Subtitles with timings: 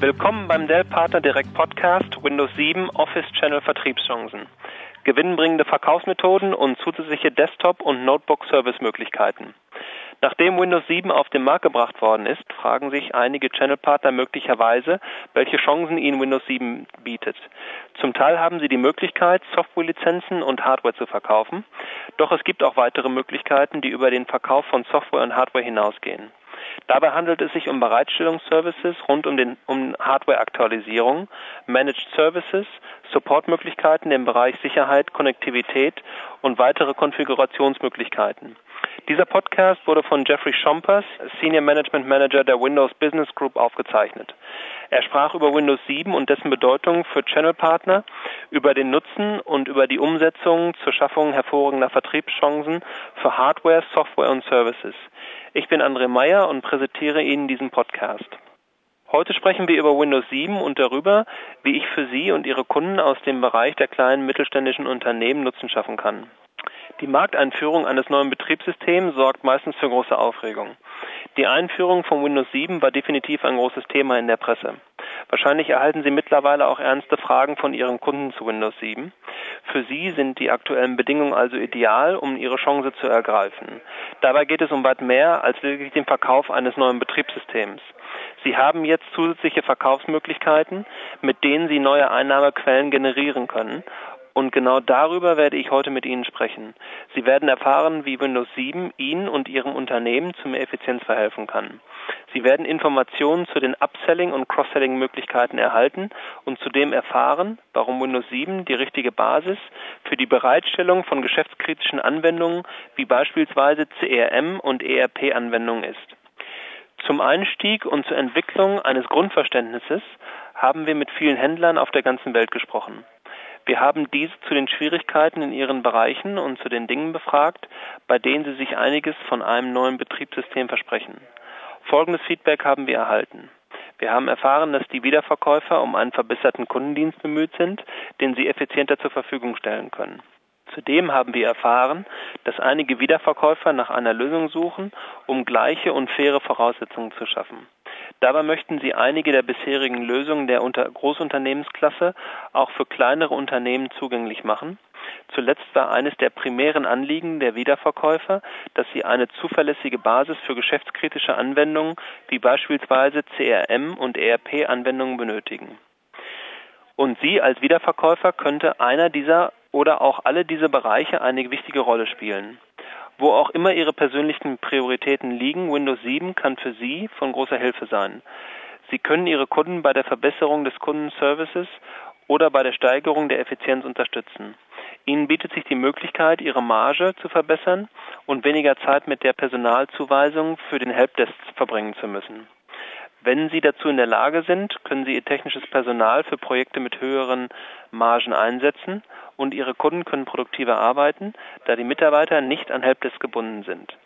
[0.00, 4.46] Willkommen beim Dell Partner Direct Podcast Windows 7 Office Channel Vertriebschancen.
[5.04, 9.54] Gewinnbringende Verkaufsmethoden und zusätzliche Desktop- und Notebook-Service-Möglichkeiten.
[10.20, 15.00] Nachdem Windows 7 auf den Markt gebracht worden ist, fragen sich einige Channel-Partner möglicherweise,
[15.32, 17.36] welche Chancen ihnen Windows 7 bietet.
[18.00, 21.64] Zum Teil haben sie die Möglichkeit, Softwarelizenzen und Hardware zu verkaufen,
[22.16, 26.32] doch es gibt auch weitere Möglichkeiten, die über den Verkauf von Software und Hardware hinausgehen.
[26.86, 31.28] Dabei handelt es sich um Bereitstellungsservices rund um, den, um Hardware-Aktualisierung,
[31.66, 32.66] Managed Services,
[33.12, 36.02] Supportmöglichkeiten im Bereich Sicherheit, Konnektivität
[36.42, 38.56] und weitere Konfigurationsmöglichkeiten.
[39.08, 41.04] Dieser Podcast wurde von Jeffrey Schompers,
[41.40, 44.34] Senior Management Manager der Windows Business Group, aufgezeichnet.
[44.90, 48.04] Er sprach über Windows 7 und dessen Bedeutung für Channel-Partner,
[48.50, 52.82] über den Nutzen und über die Umsetzung zur Schaffung hervorragender Vertriebschancen
[53.16, 54.94] für Hardware, Software und Services.
[55.52, 58.28] Ich bin André Meyer und präsentiere Ihnen diesen Podcast.
[59.10, 61.24] Heute sprechen wir über Windows 7 und darüber,
[61.62, 65.68] wie ich für Sie und Ihre Kunden aus dem Bereich der kleinen mittelständischen Unternehmen Nutzen
[65.68, 66.28] schaffen kann.
[67.00, 70.76] Die Markteinführung eines neuen Betriebssystems sorgt meistens für große Aufregung.
[71.36, 74.74] Die Einführung von Windows 7 war definitiv ein großes Thema in der Presse.
[75.28, 79.12] Wahrscheinlich erhalten Sie mittlerweile auch ernste Fragen von Ihren Kunden zu Windows 7.
[79.64, 83.80] Für Sie sind die aktuellen Bedingungen also ideal, um Ihre Chance zu ergreifen.
[84.20, 87.80] Dabei geht es um weit mehr als lediglich den Verkauf eines neuen Betriebssystems.
[88.44, 90.86] Sie haben jetzt zusätzliche Verkaufsmöglichkeiten,
[91.22, 93.82] mit denen Sie neue Einnahmequellen generieren können
[94.34, 96.74] und genau darüber werde ich heute mit Ihnen sprechen.
[97.14, 101.80] Sie werden erfahren, wie Windows 7 Ihnen und Ihrem Unternehmen zu mehr Effizienz verhelfen kann.
[102.32, 106.10] Sie werden Informationen zu den Upselling- und Cross-Selling-Möglichkeiten erhalten
[106.44, 109.58] und zudem erfahren, warum Windows 7 die richtige Basis
[110.02, 112.64] für die Bereitstellung von geschäftskritischen Anwendungen
[112.96, 116.16] wie beispielsweise CRM und ERP-Anwendungen ist.
[117.06, 120.02] Zum Einstieg und zur Entwicklung eines Grundverständnisses
[120.54, 123.04] haben wir mit vielen Händlern auf der ganzen Welt gesprochen.
[123.66, 127.66] Wir haben diese zu den Schwierigkeiten in ihren Bereichen und zu den Dingen befragt,
[128.06, 131.20] bei denen sie sich einiges von einem neuen Betriebssystem versprechen.
[131.84, 133.48] Folgendes Feedback haben wir erhalten.
[133.98, 137.82] Wir haben erfahren, dass die Wiederverkäufer um einen verbesserten Kundendienst bemüht sind,
[138.20, 140.22] den sie effizienter zur Verfügung stellen können.
[140.74, 142.04] Zudem haben wir erfahren,
[142.44, 144.92] dass einige Wiederverkäufer nach einer Lösung suchen,
[145.26, 147.66] um gleiche und faire Voraussetzungen zu schaffen.
[148.20, 152.14] Dabei möchten sie einige der bisherigen Lösungen der Großunternehmensklasse
[152.52, 154.78] auch für kleinere Unternehmen zugänglich machen.
[155.34, 158.40] Zuletzt war eines der primären Anliegen der Wiederverkäufer,
[158.74, 161.96] dass sie eine zuverlässige Basis für geschäftskritische Anwendungen
[162.28, 165.78] wie beispielsweise CRM und ERP-Anwendungen benötigen.
[166.96, 172.06] Und Sie als Wiederverkäufer könnte einer dieser oder auch alle diese Bereiche eine wichtige Rolle
[172.06, 172.58] spielen.
[173.18, 177.86] Wo auch immer Ihre persönlichen Prioritäten liegen, Windows 7 kann für Sie von großer Hilfe
[177.86, 178.22] sein.
[178.90, 181.68] Sie können Ihre Kunden bei der Verbesserung des Kundenservices
[182.26, 184.54] oder bei der Steigerung der Effizienz unterstützen.
[185.06, 187.88] Ihnen bietet sich die Möglichkeit, Ihre Marge zu verbessern
[188.26, 192.46] und weniger Zeit mit der Personalzuweisung für den Helpdesk verbringen zu müssen.
[193.24, 197.00] Wenn Sie dazu in der Lage sind, können Sie Ihr technisches Personal für Projekte mit
[197.00, 197.48] höheren
[197.90, 199.02] Margen einsetzen
[199.36, 201.32] und Ihre Kunden können produktiver arbeiten,
[201.64, 203.96] da die Mitarbeiter nicht an Helpdesk gebunden sind.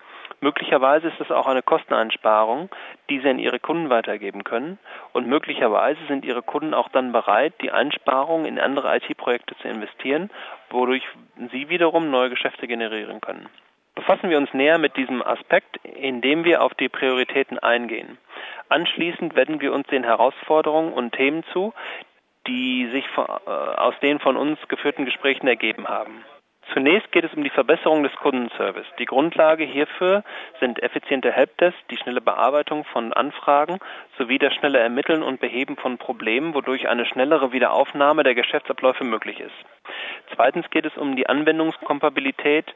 [0.40, 2.68] Möglicherweise ist es auch eine Kosteneinsparung,
[3.10, 4.78] die Sie an Ihre Kunden weitergeben können
[5.12, 10.30] und möglicherweise sind Ihre Kunden auch dann bereit, die Einsparungen in andere IT-Projekte zu investieren,
[10.70, 11.02] wodurch
[11.50, 13.48] Sie wiederum neue Geschäfte generieren können.
[13.96, 18.16] Befassen wir uns näher mit diesem Aspekt, indem wir auf die Prioritäten eingehen.
[18.68, 21.72] Anschließend wenden wir uns den Herausforderungen und Themen zu,
[22.46, 26.24] die sich äh, aus den von uns geführten Gesprächen ergeben haben.
[26.72, 28.86] Zunächst geht es um die Verbesserung des Kundenservice.
[28.98, 30.22] Die Grundlage hierfür
[30.60, 33.78] sind effiziente Helpdesk, die schnelle Bearbeitung von Anfragen
[34.18, 39.40] sowie das schnelle Ermitteln und Beheben von Problemen, wodurch eine schnellere Wiederaufnahme der Geschäftsabläufe möglich
[39.40, 39.54] ist.
[40.34, 42.66] Zweitens geht es um die Anwendungskompatibilität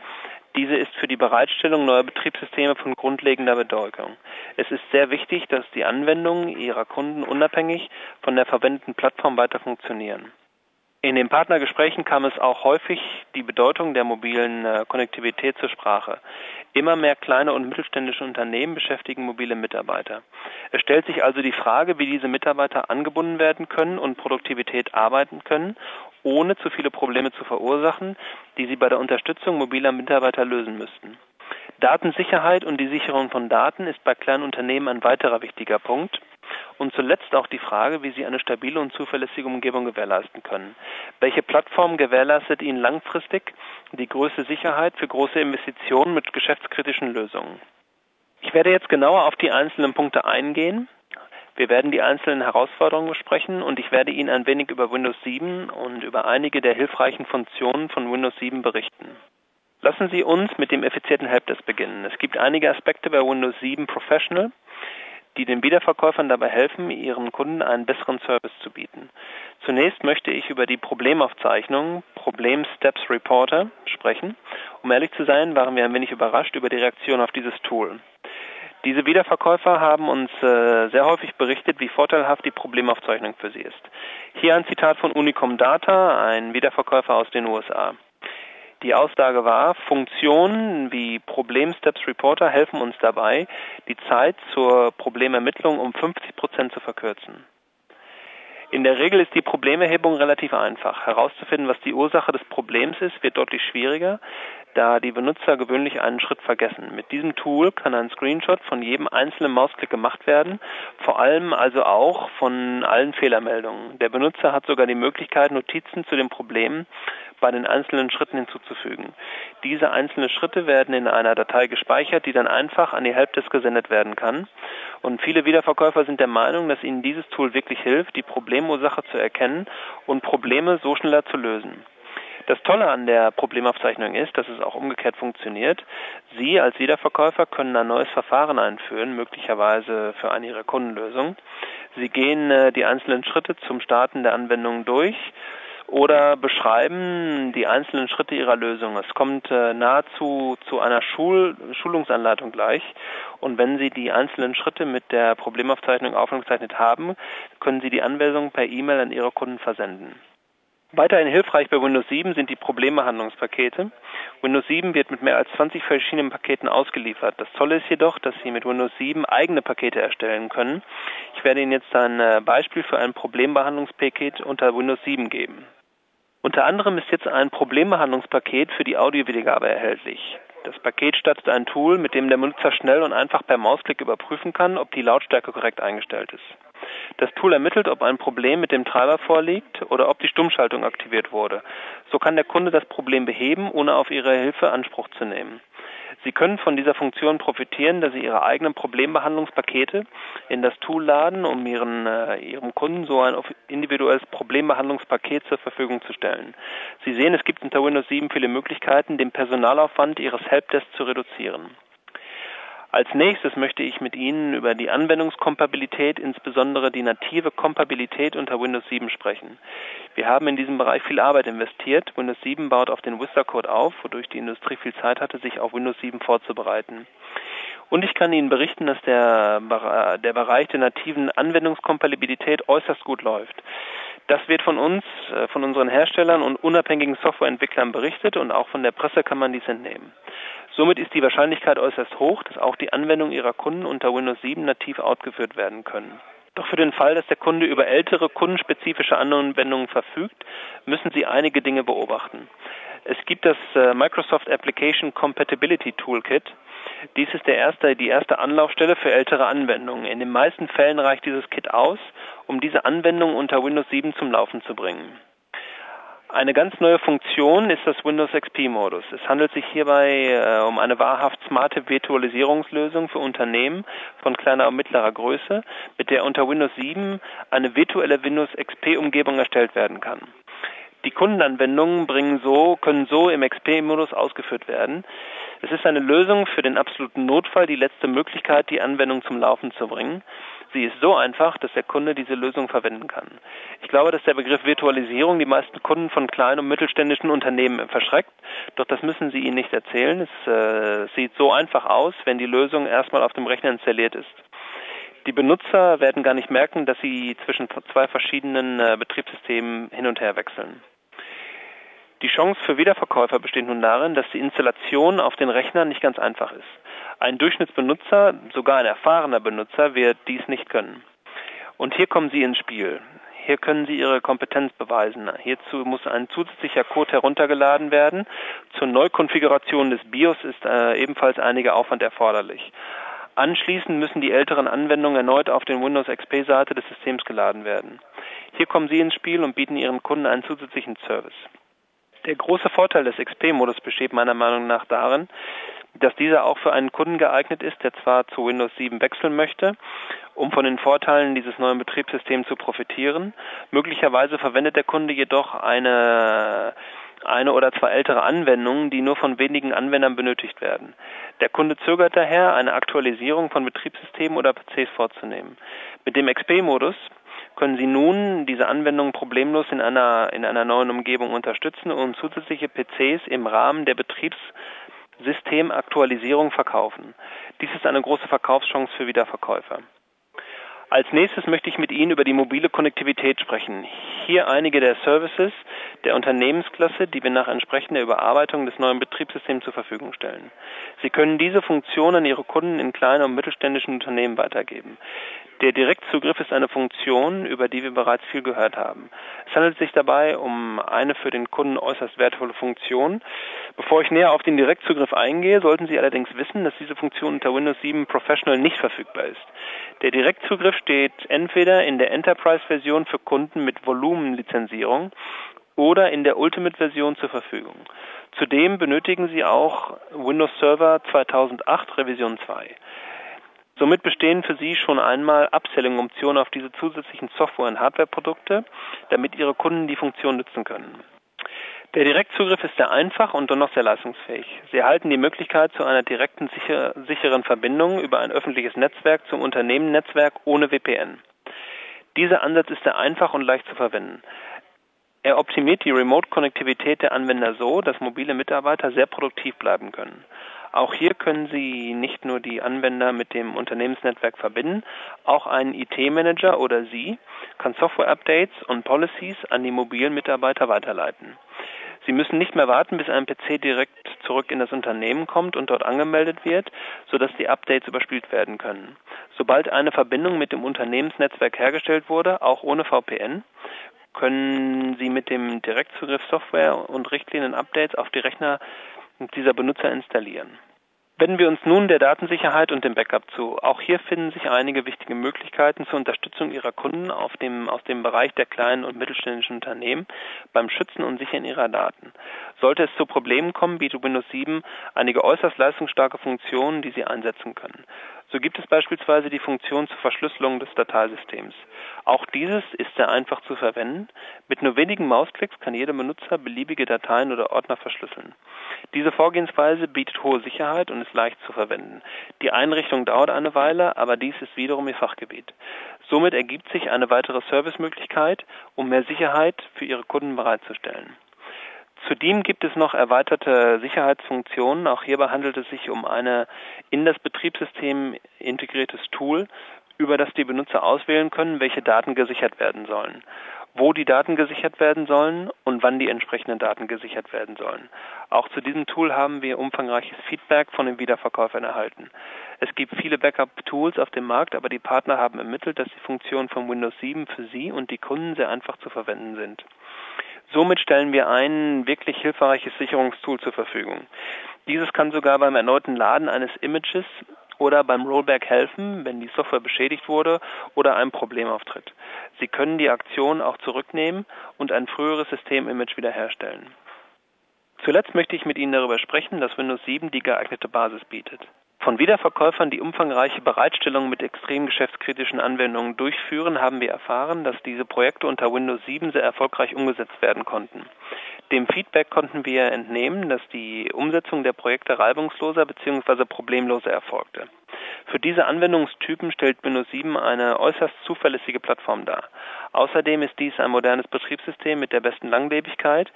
[0.57, 4.17] diese ist für die Bereitstellung neuer Betriebssysteme von grundlegender Bedeutung.
[4.57, 7.89] Es ist sehr wichtig, dass die Anwendungen Ihrer Kunden unabhängig
[8.23, 10.33] von der verwendeten Plattform weiter funktionieren.
[11.05, 13.01] In den Partnergesprächen kam es auch häufig
[13.35, 16.21] die Bedeutung der mobilen äh, Konnektivität zur Sprache.
[16.75, 20.23] Immer mehr kleine und mittelständische Unternehmen beschäftigen mobile Mitarbeiter.
[20.71, 25.43] Es stellt sich also die Frage, wie diese Mitarbeiter angebunden werden können und Produktivität arbeiten
[25.43, 25.77] können,
[26.23, 28.17] ohne zu viele Probleme zu verursachen,
[28.59, 31.17] die sie bei der Unterstützung mobiler Mitarbeiter lösen müssten.
[31.81, 36.21] Datensicherheit und die Sicherung von Daten ist bei kleinen Unternehmen ein weiterer wichtiger Punkt.
[36.79, 40.75] Und zuletzt auch die Frage, wie Sie eine stabile und zuverlässige Umgebung gewährleisten können.
[41.21, 43.55] Welche Plattform gewährleistet Ihnen langfristig
[43.93, 47.61] die größte Sicherheit für große Investitionen mit geschäftskritischen Lösungen?
[48.43, 50.89] Ich werde jetzt genauer auf die einzelnen Punkte eingehen.
[51.55, 55.69] Wir werden die einzelnen Herausforderungen besprechen und ich werde Ihnen ein wenig über Windows 7
[55.69, 59.17] und über einige der hilfreichen Funktionen von Windows 7 berichten.
[59.83, 62.05] Lassen Sie uns mit dem effizienten Helpdesk beginnen.
[62.05, 64.53] Es gibt einige Aspekte bei Windows 7 Professional,
[65.37, 69.11] die den Wiederverkäufern dabei helfen, ihren Kunden einen besseren Service zu bieten.
[69.65, 74.37] Zunächst möchte ich über die Problemaufzeichnung, Problem Steps Reporter, sprechen.
[74.83, 77.99] Um ehrlich zu sein, waren wir ein wenig überrascht über die Reaktion auf dieses Tool.
[78.85, 83.83] Diese Wiederverkäufer haben uns äh, sehr häufig berichtet, wie vorteilhaft die Problemaufzeichnung für sie ist.
[84.35, 87.95] Hier ein Zitat von Unicom Data, ein Wiederverkäufer aus den USA.
[88.83, 93.47] Die Aussage war, Funktionen wie Problem Steps Reporter helfen uns dabei,
[93.87, 97.45] die Zeit zur Problemermittlung um 50 Prozent zu verkürzen.
[98.73, 101.07] In der Regel ist die Problemerhebung relativ einfach.
[101.07, 104.19] Herauszufinden, was die Ursache des Problems ist, wird deutlich schwieriger,
[104.73, 106.95] da die Benutzer gewöhnlich einen Schritt vergessen.
[106.95, 110.59] Mit diesem Tool kann ein Screenshot von jedem einzelnen Mausklick gemacht werden,
[111.05, 113.99] vor allem also auch von allen Fehlermeldungen.
[113.99, 116.87] Der Benutzer hat sogar die Möglichkeit, Notizen zu den Problemen
[117.43, 119.13] bei den einzelnen Schritten hinzuzufügen.
[119.65, 123.91] Diese einzelnen Schritte werden in einer Datei gespeichert, die dann einfach an die Helpdesk gesendet
[123.91, 124.49] werden kann.
[125.03, 129.19] Und viele Wiederverkäufer sind der Meinung, dass ihnen dieses Tool wirklich hilft, die Problemursache zu
[129.19, 129.67] erkennen
[130.07, 131.85] und Probleme so schneller zu lösen.
[132.47, 135.85] Das Tolle an der Problemaufzeichnung ist, dass es auch umgekehrt funktioniert.
[136.37, 141.37] Sie als Wiederverkäufer können ein neues Verfahren einführen, möglicherweise für eine Ihrer Kundenlösungen.
[141.97, 145.17] Sie gehen äh, die einzelnen Schritte zum Starten der Anwendung durch
[145.93, 148.97] oder beschreiben die einzelnen Schritte ihrer Lösung.
[148.97, 152.83] Es kommt äh, nahezu zu einer Schul Schulungsanleitung gleich.
[153.41, 157.15] Und wenn Sie die einzelnen Schritte mit der Problemaufzeichnung aufgezeichnet haben,
[157.61, 160.15] können Sie die Anweisung per E-Mail an Ihre Kunden versenden.
[160.95, 163.91] Weiterhin hilfreich bei Windows 7 sind die Problembehandlungspakete.
[164.41, 167.35] Windows 7 wird mit mehr als 20 verschiedenen Paketen ausgeliefert.
[167.39, 170.83] Das Tolle ist jedoch, dass Sie mit Windows 7 eigene Pakete erstellen können.
[171.37, 175.67] Ich werde Ihnen jetzt ein äh, Beispiel für ein Problembehandlungspaket unter Windows 7 geben.
[176.45, 180.19] Unter anderem ist jetzt ein Problembehandlungspaket für die Audiowiedergabe erhältlich.
[180.65, 184.53] Das Paket stattet ein Tool, mit dem der Benutzer schnell und einfach per Mausklick überprüfen
[184.53, 186.43] kann, ob die Lautstärke korrekt eingestellt ist.
[187.19, 191.31] Das Tool ermittelt, ob ein Problem mit dem Treiber vorliegt oder ob die Stummschaltung aktiviert
[191.31, 191.63] wurde.
[192.11, 195.61] So kann der Kunde das Problem beheben, ohne auf Ihre Hilfe Anspruch zu nehmen.
[196.25, 200.05] Sie können von dieser Funktion profitieren, dass Sie Ihre eigenen Problembehandlungspakete
[200.49, 203.35] in das Tool laden, um Ihren, äh, Ihrem Kunden so ein
[203.69, 206.55] individuelles Problembehandlungspaket zur Verfügung zu stellen.
[207.05, 211.71] Sie sehen, es gibt unter Windows 7 viele Möglichkeiten, den Personalaufwand Ihres Helpdesk zu reduzieren.
[212.95, 218.85] Als nächstes möchte ich mit Ihnen über die Anwendungskompatibilität, insbesondere die native Kompatibilität unter Windows
[218.91, 219.57] 7 sprechen.
[220.15, 222.13] Wir haben in diesem Bereich viel Arbeit investiert.
[222.17, 225.59] Windows 7 baut auf den Vista Code auf, wodurch die Industrie viel Zeit hatte, sich
[225.59, 227.07] auf Windows 7 vorzubereiten.
[227.89, 229.61] Und ich kann Ihnen berichten, dass der,
[230.23, 233.55] der Bereich der nativen Anwendungskompatibilität äußerst gut läuft.
[234.27, 235.03] Das wird von uns,
[235.35, 239.53] äh, von unseren Herstellern und unabhängigen Softwareentwicklern berichtet und auch von der Presse kann man
[239.53, 240.13] dies entnehmen.
[240.77, 244.65] Somit ist die Wahrscheinlichkeit äußerst hoch, dass auch die Anwendungen Ihrer Kunden unter Windows 7
[244.65, 246.19] nativ ausgeführt werden können.
[246.55, 250.45] Doch für den Fall, dass der Kunde über ältere kundenspezifische Anwendungen verfügt,
[250.87, 252.49] müssen Sie einige Dinge beobachten.
[253.05, 256.45] Es gibt das äh, Microsoft Application Compatibility Toolkit.
[257.17, 260.05] Dies ist der erste, die erste Anlaufstelle für ältere Anwendungen.
[260.05, 261.99] In den meisten Fällen reicht dieses Kit aus,
[262.47, 265.19] um diese Anwendungen unter Windows 7 zum Laufen zu bringen.
[266.33, 269.05] Eine ganz neue Funktion ist das Windows XP-Modus.
[269.13, 273.85] Es handelt sich hierbei äh, um eine wahrhaft smarte Virtualisierungslösung für Unternehmen
[274.23, 275.63] von kleiner und mittlerer Größe,
[275.99, 277.21] mit der unter Windows 7
[277.51, 280.21] eine virtuelle Windows XP-Umgebung erstellt werden kann.
[281.05, 285.05] Die Kundenanwendungen bringen so, können so im XP-Modus ausgeführt werden.
[285.61, 289.71] Es ist eine Lösung für den absoluten Notfall, die letzte Möglichkeit, die Anwendung zum Laufen
[289.73, 290.23] zu bringen.
[290.73, 293.29] Sie ist so einfach, dass der Kunde diese Lösung verwenden kann.
[293.83, 298.33] Ich glaube, dass der Begriff Virtualisierung die meisten Kunden von kleinen und mittelständischen Unternehmen verschreckt.
[298.77, 300.21] Doch das müssen Sie ihnen nicht erzählen.
[300.21, 304.35] Es äh, sieht so einfach aus, wenn die Lösung erstmal auf dem Rechner installiert ist.
[305.27, 310.21] Die Benutzer werden gar nicht merken, dass sie zwischen zwei verschiedenen äh, Betriebssystemen hin und
[310.21, 310.81] her wechseln.
[312.23, 316.21] Die Chance für Wiederverkäufer besteht nun darin, dass die Installation auf den Rechnern nicht ganz
[316.21, 316.63] einfach ist.
[317.19, 321.03] Ein Durchschnittsbenutzer, sogar ein erfahrener Benutzer, wird dies nicht können.
[321.79, 323.01] Und hier kommen Sie ins Spiel.
[323.45, 325.29] Hier können Sie Ihre Kompetenz beweisen.
[325.41, 328.25] Hierzu muss ein zusätzlicher Code heruntergeladen werden.
[328.79, 332.73] Zur Neukonfiguration des BIOS ist äh, ebenfalls einiger Aufwand erforderlich.
[333.35, 337.99] Anschließend müssen die älteren Anwendungen erneut auf den Windows XP-Seite des Systems geladen werden.
[338.53, 341.35] Hier kommen Sie ins Spiel und bieten Ihren Kunden einen zusätzlichen Service.
[342.27, 345.29] Der große Vorteil des XP-Modus besteht meiner Meinung nach darin,
[345.95, 349.77] dass dieser auch für einen Kunden geeignet ist, der zwar zu Windows 7 wechseln möchte,
[350.35, 353.35] um von den Vorteilen dieses neuen Betriebssystems zu profitieren.
[353.71, 356.75] Möglicherweise verwendet der Kunde jedoch eine
[357.25, 360.95] eine oder zwei ältere Anwendungen, die nur von wenigen Anwendern benötigt werden.
[361.41, 365.57] Der Kunde zögert daher, eine Aktualisierung von Betriebssystemen oder PCs vorzunehmen.
[366.05, 366.97] Mit dem XP-Modus
[367.57, 372.69] können Sie nun diese Anwendungen problemlos in einer, in einer neuen Umgebung unterstützen und zusätzliche
[372.69, 377.15] PCs im Rahmen der Betriebssystemaktualisierung verkaufen.
[377.61, 379.81] Dies ist eine große Verkaufschance für Wiederverkäufer.
[380.93, 383.87] Als nächstes möchte ich mit Ihnen über die mobile Konnektivität sprechen.
[384.27, 385.51] Hier einige der Services
[386.05, 390.51] der Unternehmensklasse, die wir nach entsprechender Überarbeitung des neuen Betriebssystems zur Verfügung stellen.
[391.01, 394.99] Sie können diese Funktion an Ihre Kunden in kleinen und mittelständischen Unternehmen weitergeben.
[395.63, 399.11] Der Direktzugriff ist eine Funktion, über die wir bereits viel gehört haben.
[399.47, 403.23] Es handelt sich dabei um eine für den Kunden äußerst wertvolle Funktion.
[403.77, 407.55] Bevor ich näher auf den Direktzugriff eingehe, sollten Sie allerdings wissen, dass diese Funktion unter
[407.55, 409.41] Windows 7 Professional nicht verfügbar ist.
[410.03, 415.13] Der Direktzugriff steht entweder in der Enterprise-Version für Kunden mit Volumenlizenzierung
[415.77, 417.77] oder in der Ultimate-Version zur Verfügung.
[418.37, 422.75] Zudem benötigen Sie auch Windows Server 2008 Revision 2.
[423.79, 428.65] Somit bestehen für Sie schon einmal Upselling-Optionen auf diese zusätzlichen Software- und Hardware-Produkte,
[429.11, 431.03] damit Ihre Kunden die Funktion nutzen können.
[431.95, 434.47] Der Direktzugriff ist sehr einfach und dennoch sehr leistungsfähig.
[434.71, 439.43] Sie erhalten die Möglichkeit zu einer direkten, sicher, sicheren Verbindung über ein öffentliches Netzwerk zum
[439.43, 441.19] Unternehmennetzwerk ohne VPN.
[442.17, 444.23] Dieser Ansatz ist sehr einfach und leicht zu verwenden.
[445.23, 450.25] Er optimiert die Remote-Konnektivität der Anwender so, dass mobile Mitarbeiter sehr produktiv bleiben können.
[450.73, 454.83] Auch hier können Sie nicht nur die Anwender mit dem Unternehmensnetzwerk verbinden,
[455.25, 457.19] auch ein IT-Manager oder Sie
[457.59, 461.37] kann Software-Updates und Policies an die mobilen Mitarbeiter weiterleiten.
[462.07, 465.71] Sie müssen nicht mehr warten, bis ein PC direkt zurück in das Unternehmen kommt und
[465.71, 466.73] dort angemeldet wird,
[467.11, 468.97] sodass die Updates überspielt werden können.
[469.37, 473.45] Sobald eine Verbindung mit dem Unternehmensnetzwerk hergestellt wurde, auch ohne VPN,
[474.15, 478.59] können Sie mit dem Direktzugriff Software und Richtlinien Updates auf die Rechner
[479.31, 480.59] dieser Benutzer installieren.
[481.19, 483.57] Wenden wir uns nun der Datensicherheit und dem Backup zu.
[483.59, 488.33] Auch hier finden sich einige wichtige Möglichkeiten zur Unterstützung Ihrer Kunden dem, aus dem Bereich
[488.35, 490.07] der kleinen und mittelständischen Unternehmen
[490.53, 492.13] beim Schützen und Sichern ihrer Daten.
[492.61, 494.63] Sollte es zu Problemen kommen, bietet Windows 7
[494.95, 497.85] einige äußerst leistungsstarke Funktionen, die Sie einsetzen können.
[498.33, 501.55] So gibt es beispielsweise die Funktion zur Verschlüsselung des Dateisystems.
[502.07, 504.09] Auch dieses ist sehr einfach zu verwenden.
[504.49, 508.35] Mit nur wenigen Mausklicks kann jeder Benutzer beliebige Dateien oder Ordner verschlüsseln.
[508.95, 512.01] Diese Vorgehensweise bietet hohe Sicherheit und ist leicht zu verwenden.
[512.41, 515.53] Die Einrichtung dauert eine Weile, aber dies ist wiederum Ihr Fachgebiet.
[516.09, 518.47] Somit ergibt sich eine weitere Servicemöglichkeit,
[518.77, 521.17] um mehr Sicherheit für Ihre Kunden bereitzustellen.
[522.09, 524.87] Zudem gibt es noch erweiterte Sicherheitsfunktionen.
[524.87, 526.47] Auch hierbei handelt es sich um ein
[526.91, 529.47] in das Betriebssystem integriertes Tool,
[529.99, 533.23] über das die Benutzer auswählen können, welche Daten gesichert werden sollen,
[533.75, 537.89] wo die Daten gesichert werden sollen und wann die entsprechenden Daten gesichert werden sollen.
[538.31, 542.11] Auch zu diesem Tool haben wir umfangreiches Feedback von den Wiederverkäufern erhalten.
[542.59, 546.49] Es gibt viele Backup-Tools auf dem Markt, aber die Partner haben ermittelt, dass die Funktionen
[546.49, 549.65] von Windows 7 für Sie und die Kunden sehr einfach zu verwenden sind.
[550.53, 554.07] Somit stellen wir ein wirklich hilfreiches Sicherungstool zur Verfügung.
[554.69, 557.05] Dieses kann sogar beim erneuten Laden eines Images
[557.59, 560.41] oder beim Rollback helfen, wenn die Software beschädigt wurde
[560.75, 561.93] oder ein Problem auftritt.
[562.39, 564.27] Sie können die Aktion auch zurücknehmen
[564.59, 566.67] und ein früheres Systemimage wiederherstellen.
[567.85, 571.41] Zuletzt möchte ich mit Ihnen darüber sprechen, dass Windows 7 die geeignete Basis bietet.
[571.83, 577.85] Von Wiederverkäufern, die umfangreiche Bereitstellungen mit extrem geschäftskritischen Anwendungen durchführen, haben wir erfahren, dass diese
[577.85, 580.87] Projekte unter Windows 7 sehr erfolgreich umgesetzt werden konnten.
[581.51, 586.25] Dem Feedback konnten wir entnehmen, dass die Umsetzung der Projekte reibungsloser bzw.
[586.25, 587.49] problemloser erfolgte.
[588.07, 592.29] Für diese Anwendungstypen stellt Windows 7 eine äußerst zuverlässige Plattform dar.
[592.71, 596.13] Außerdem ist dies ein modernes Betriebssystem mit der besten Langlebigkeit,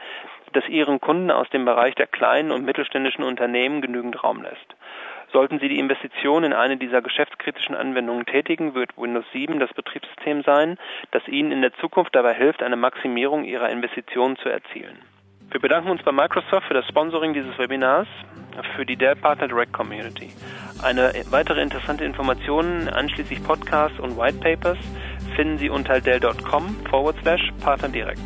[0.53, 4.77] das Ihren Kunden aus dem Bereich der kleinen und mittelständischen Unternehmen genügend Raum lässt.
[5.33, 10.42] Sollten Sie die Investition in eine dieser geschäftskritischen Anwendungen tätigen, wird Windows 7 das Betriebssystem
[10.42, 10.78] sein,
[11.11, 14.99] das Ihnen in der Zukunft dabei hilft, eine Maximierung Ihrer Investitionen zu erzielen.
[15.50, 18.09] Wir bedanken uns bei Microsoft für das Sponsoring dieses Webinars
[18.75, 20.30] für die Dell Partner Direct Community.
[20.83, 24.78] Eine weitere interessante Informationen, einschließlich Podcasts und White Papers,
[25.35, 28.21] finden Sie unter dell.com forward slash partnerdirect.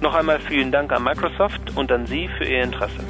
[0.00, 3.04] Noch einmal vielen Dank an Microsoft und an Sie für Ihr Interesse.